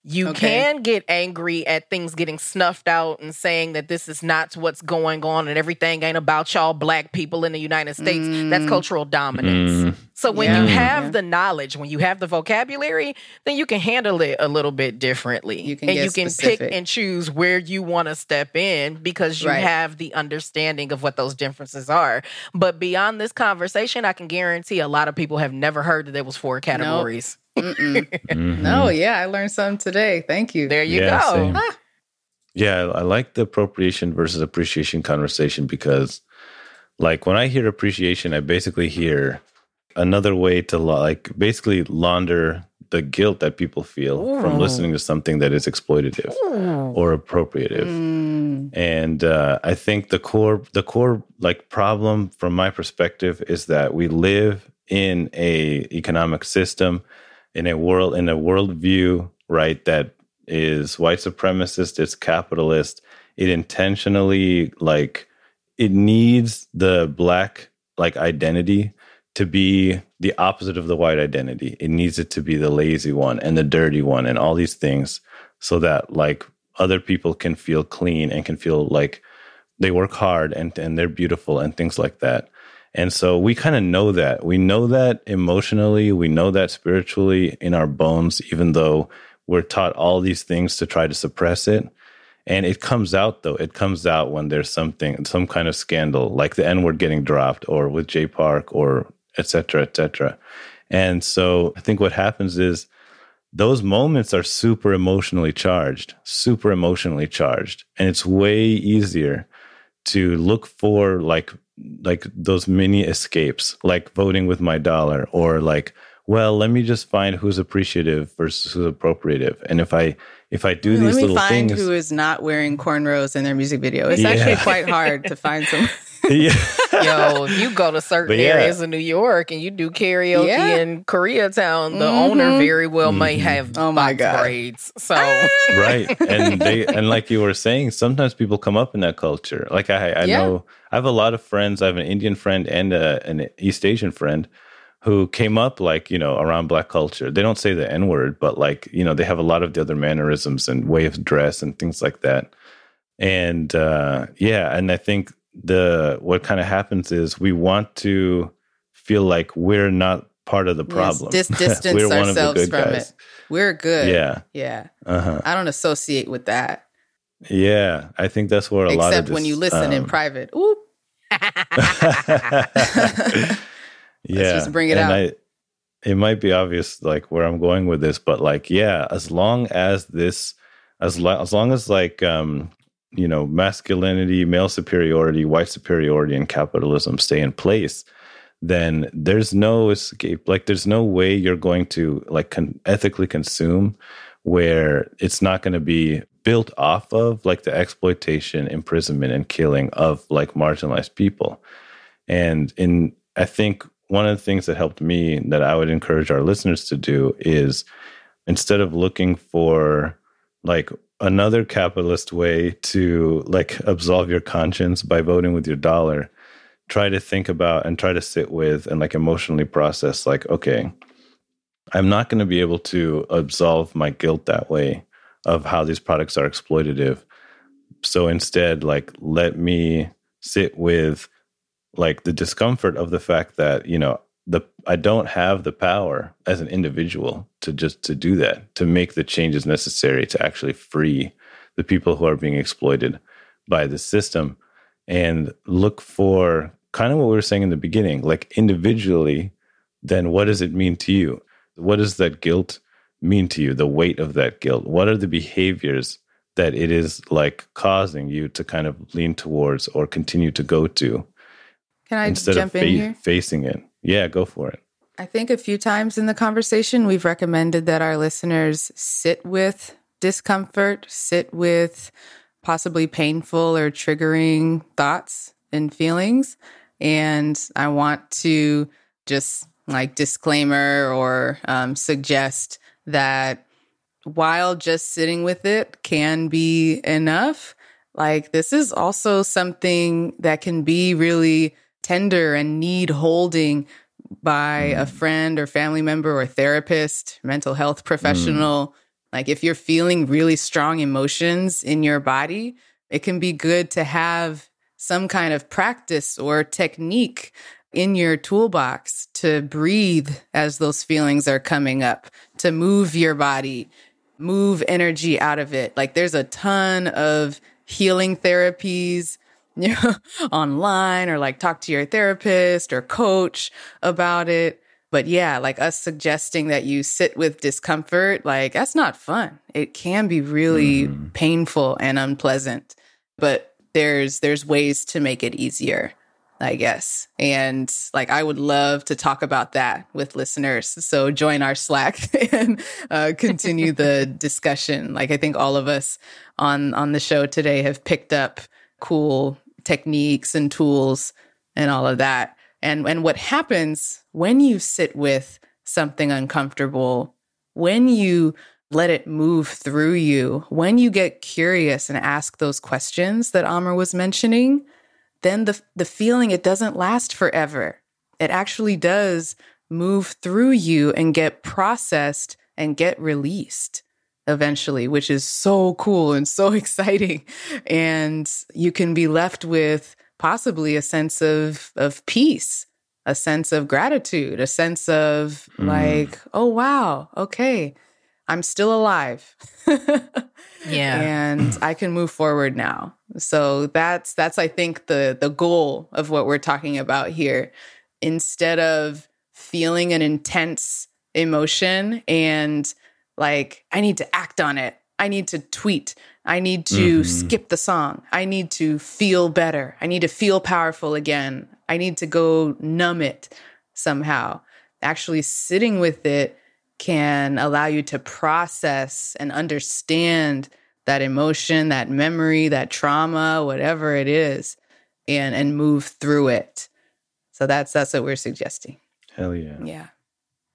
[0.08, 0.48] You Okay.
[0.48, 4.84] can get angry at things getting snuffed out and saying that this is not what's
[4.84, 8.28] going on and everything ain't about y'all black people in the United States.
[8.28, 8.70] That's Mm.
[8.70, 9.72] cultural dominance.
[9.72, 9.96] Mm.
[10.14, 10.62] So when Yeah.
[10.62, 11.10] you have Yeah.
[11.10, 13.16] the knowledge, when you have the vocabulary,
[13.46, 15.60] then you can handle it a little bit differently.
[15.62, 16.60] You can and get you can specific.
[16.60, 19.64] pick and choose where you want to step in because you Right.
[19.64, 22.22] have the understanding of what those differences are.
[22.54, 26.12] But beyond this conversation, I can guarantee a lot of people have never heard that
[26.12, 27.38] there was four categories.
[27.38, 27.45] Mm-mm.
[27.58, 28.60] Mhm.
[28.62, 30.24] no, yeah, I learned something today.
[30.28, 30.68] Thank you.
[30.68, 31.54] There you Yeah, go.
[31.56, 31.78] Ah.
[32.54, 36.22] Yeah, I I like the appropriation versus appreciation conversation because,
[37.00, 39.42] like, when I hear appreciation, I basically hear
[39.96, 45.40] another way to like basically launder the guilt that people feel from listening to something
[45.40, 46.92] that is exploitative Ooh.
[46.94, 47.88] or appropriative.
[47.88, 48.70] Mm.
[48.74, 53.94] And uh, I think the core, the core like problem from my perspective is that
[53.94, 57.02] we live in a economic system,
[57.56, 59.84] in a world, in a worldview, right?
[59.86, 60.14] That
[60.48, 63.02] is white supremacist, it's capitalist.
[63.38, 65.28] It intentionally like
[65.78, 68.94] it needs the black like identity
[69.36, 71.76] to be the opposite of the white identity.
[71.80, 74.76] It needs it to be the lazy one and the dirty one and all these
[74.76, 75.22] things
[75.60, 76.46] so that like
[76.78, 79.22] other people can feel clean and can feel like
[79.80, 82.50] they work hard and, and they're beautiful and things like that.
[82.98, 84.46] And so we kind of know that.
[84.46, 89.10] We know that emotionally, we know that spiritually in our bones, even though
[89.48, 91.88] we're taught all these things to try to suppress it.
[92.48, 93.56] And it comes out though.
[93.56, 97.24] It comes out when there's something, some kind of scandal, like the N word getting
[97.24, 100.38] dropped, or with Jay Park, or et cetera, et cetera.
[100.90, 102.88] And so I think what happens is
[103.52, 107.84] those moments are super emotionally charged, super emotionally charged.
[107.98, 109.48] And it's way easier
[110.06, 111.52] to look for like
[112.04, 115.94] like those mini escapes, like voting with my dollar, or like,
[116.28, 119.62] well, let me just find who's appreciative versus who's appropriative.
[119.70, 120.16] And if I
[120.52, 123.44] if I do Let these me little find things, who is not wearing cornrows in
[123.44, 124.10] their music video.
[124.10, 124.30] It's Yeah.
[124.30, 125.90] actually quite hard to find some.
[126.30, 126.54] yeah.
[127.04, 128.46] Yo, you go to certain yeah.
[128.54, 130.78] areas of New York and you do karaoke Yeah.
[130.78, 132.30] in Koreatown, the Mhm.
[132.30, 133.42] owner very well may Mhm.
[133.42, 134.40] have Oh my box God.
[134.42, 134.94] braids.
[134.98, 139.18] So right and they and like you were saying sometimes people come up in that
[139.18, 140.38] culture like i i Yeah.
[140.38, 140.66] know
[140.96, 143.84] i have a lot of friends i have an indian friend and a, an east
[143.86, 144.48] asian friend
[145.02, 148.40] who came up like you know around black culture they don't say the n word
[148.40, 151.24] but like you know they have a lot of the other mannerisms and way of
[151.24, 152.54] dress and things like that
[153.20, 155.34] and uh yeah and i think
[155.64, 158.50] the what kind of happens is we want to
[158.94, 162.42] feel like we're not part of the problem Yes, dis- distance we're one of the
[162.42, 163.16] ourselves good from guys it.
[163.50, 164.10] We're good.
[164.10, 164.88] yeah Yeah.
[165.06, 166.86] uh-huh I don't associate with that.
[167.50, 170.50] Yeah, I think that's where a lot of Except when you listen in um, private.
[170.56, 170.78] Ooh.
[171.32, 172.66] Yeah,
[174.28, 175.12] just bring it and out.
[175.12, 175.32] I,
[176.04, 179.68] it might be obvious, like where I'm going with this, but like, yeah, as long
[179.68, 180.54] as this,
[181.02, 182.70] as lo- as long as like, um,
[183.12, 188.04] you know, masculinity, male superiority, white superiority, and capitalism stay in place,
[188.62, 190.48] then there's no escape.
[190.48, 193.96] Like, there's no way you're going to like con- ethically consume
[194.44, 199.90] where it's not going to be built off of like the exploitation, imprisonment, and killing
[199.90, 201.62] of like marginalized people.
[202.30, 206.32] And in, I think one of the things that helped me that I would encourage
[206.32, 207.84] our listeners to do is
[208.48, 210.18] instead of looking for
[210.64, 216.30] like another capitalist way to like absolve your conscience by voting with your dollar,
[216.90, 220.92] try to think about and try to sit with and like emotionally process like, okay,
[221.94, 225.04] I'm not going to be able to absolve my guilt that way
[225.46, 227.24] of how these products are exploitative.
[228.04, 230.10] So instead, like, let me
[230.42, 231.28] sit with
[231.98, 236.34] like the discomfort of the fact that, you know, the I don't have the power
[236.46, 240.74] as an individual to just to do that, to make the changes necessary to actually
[240.74, 241.32] free
[241.78, 243.20] the people who are being exploited
[243.68, 244.58] by the system
[245.08, 249.52] and look for kind of what we were saying in the beginning, like individually,
[250.04, 251.42] then what does it mean to you?
[251.76, 252.80] What does that guilt
[253.26, 253.74] mean to you?
[253.74, 254.86] The weight of that guilt.
[254.86, 256.20] What are the behaviors
[256.56, 260.88] that it is like causing you to kind of lean towards or continue to go
[260.88, 261.26] to
[262.08, 263.16] Can I instead jump of in here?
[263.22, 263.84] facing it?
[264.02, 264.82] Yeah, go for it.
[265.18, 269.96] I think a few times in the conversation, we've recommended that our listeners sit with
[270.20, 272.12] discomfort, sit with
[272.64, 276.58] possibly painful or triggering thoughts and feelings.
[277.00, 278.90] And I want to
[279.26, 283.66] just like disclaimer or um, suggest that
[284.24, 287.76] while just sitting with it can be enough,
[288.14, 293.88] like this is also something that can be really tender and need holding
[294.42, 295.10] by a mm.
[295.10, 298.88] friend or family member or therapist, mental health professional.
[298.88, 298.94] Mm.
[299.34, 302.76] Like if you're feeling really strong emotions in your body,
[303.10, 307.52] it can be good to have some kind of practice or technique
[307.96, 312.28] in your toolbox to breathe as those feelings are coming up,
[312.58, 313.90] to move your body,
[314.38, 315.96] move energy out of it.
[315.96, 319.38] Like there's a ton of healing therapies
[319.78, 320.16] you know,
[320.54, 323.72] online or like talk to your therapist or coach
[324.02, 324.82] about it.
[325.12, 329.60] But yeah, like us suggesting that you sit with discomfort, like that's not fun.
[329.74, 331.28] It can be really mm-hmm.
[331.30, 332.96] painful and unpleasant.
[333.38, 336.14] But there's there's ways to make it easier,
[336.60, 337.28] I guess.
[337.38, 340.88] And like I would love to talk about that with listeners.
[340.88, 342.82] So join our Slack and
[343.12, 345.14] uh, continue the discussion.
[345.14, 346.18] Like I think all of us
[346.58, 348.62] on on the show today have picked up
[349.02, 351.34] cool techniques and tools
[351.76, 352.56] and all of that.
[352.82, 357.36] And and what happens when you sit with something uncomfortable,
[357.74, 358.56] when you
[358.92, 363.94] let it move through you, when you get curious and ask those questions that Amr
[363.94, 364.86] was mentioning,
[365.42, 368.02] then the the feeling it doesn't last forever.
[368.40, 369.56] It actually does
[369.90, 374.04] move through you and get processed and get released
[374.48, 377.46] eventually, which is so cool and so exciting.
[377.88, 382.86] And you can be left with possibly a sense of of peace,
[383.26, 385.88] a sense of gratitude, a sense of Mm.
[385.88, 387.94] like, oh wow, okay,
[388.48, 389.56] I'm still alive.
[390.88, 391.20] Yeah.
[391.20, 393.16] and I can move forward now.
[393.38, 397.72] So that's that's I think the the goal of what we're talking about here.
[398.22, 402.94] Instead of feeling an intense emotion and
[403.36, 404.96] like I need to act on it.
[405.18, 406.14] I need to tweet.
[406.46, 407.26] I need to Mhm.
[407.26, 408.22] skip the song.
[408.32, 409.96] I need to feel better.
[410.02, 411.68] I need to feel powerful again.
[411.90, 413.50] I need to go numb it
[413.96, 414.62] somehow.
[415.02, 416.60] Actually sitting with it
[416.98, 420.70] can allow you to process and understand
[421.06, 424.78] that emotion, that memory, that trauma, whatever it is.
[425.28, 426.90] and and move through it.
[427.52, 429.00] So that's that's what we're suggesting.
[429.36, 429.78] Hell yeah.
[429.84, 430.08] Yeah.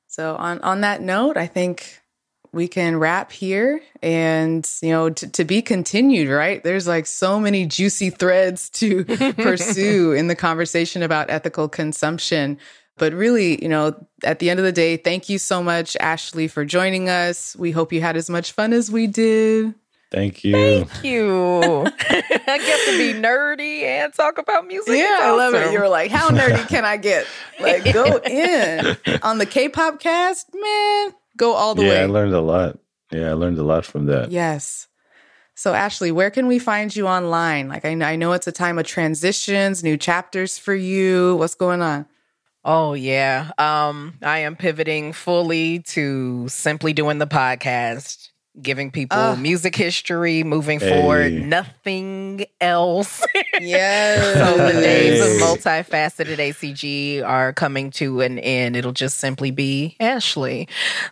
[0.09, 2.01] So on on that note, I think
[2.53, 7.39] we can wrap here and you know to, to be continued right there's like so
[7.39, 9.05] many juicy threads to
[9.39, 12.59] pursue in the conversation about ethical consumption
[13.01, 13.93] but really you know
[14.23, 17.73] at the end of the day thank you so much ashley for joining us we
[17.73, 19.75] hope you had as much fun as we did
[20.13, 20.55] Thank you.
[20.55, 21.61] Thank you.
[22.01, 24.97] I get to be nerdy and talk about music.
[24.97, 27.27] yeah It's i love it you were like how nerdy can i get
[27.61, 32.35] like go in on the k-pop cast man go all the yeah, way I learned
[32.35, 32.79] a lot.
[33.11, 34.31] Yeah, I learned a lot from that.
[34.31, 34.87] Yes.
[35.55, 37.69] So, Ashley, where can we find you online?
[37.69, 41.37] Like, I, I know it's a time of transitions, new chapters for you.
[41.37, 42.07] What's going on?
[42.65, 43.53] Oh yeah.
[43.59, 48.30] Um I am pivoting fully to simply doing the podcast,
[48.61, 49.35] giving people Ah.
[49.37, 53.25] music history moving forward, nothing else.
[53.61, 54.39] Yes.
[54.39, 58.75] so the days of multifaceted ACG are coming to an end.
[58.75, 60.67] It'll just simply be Ashley.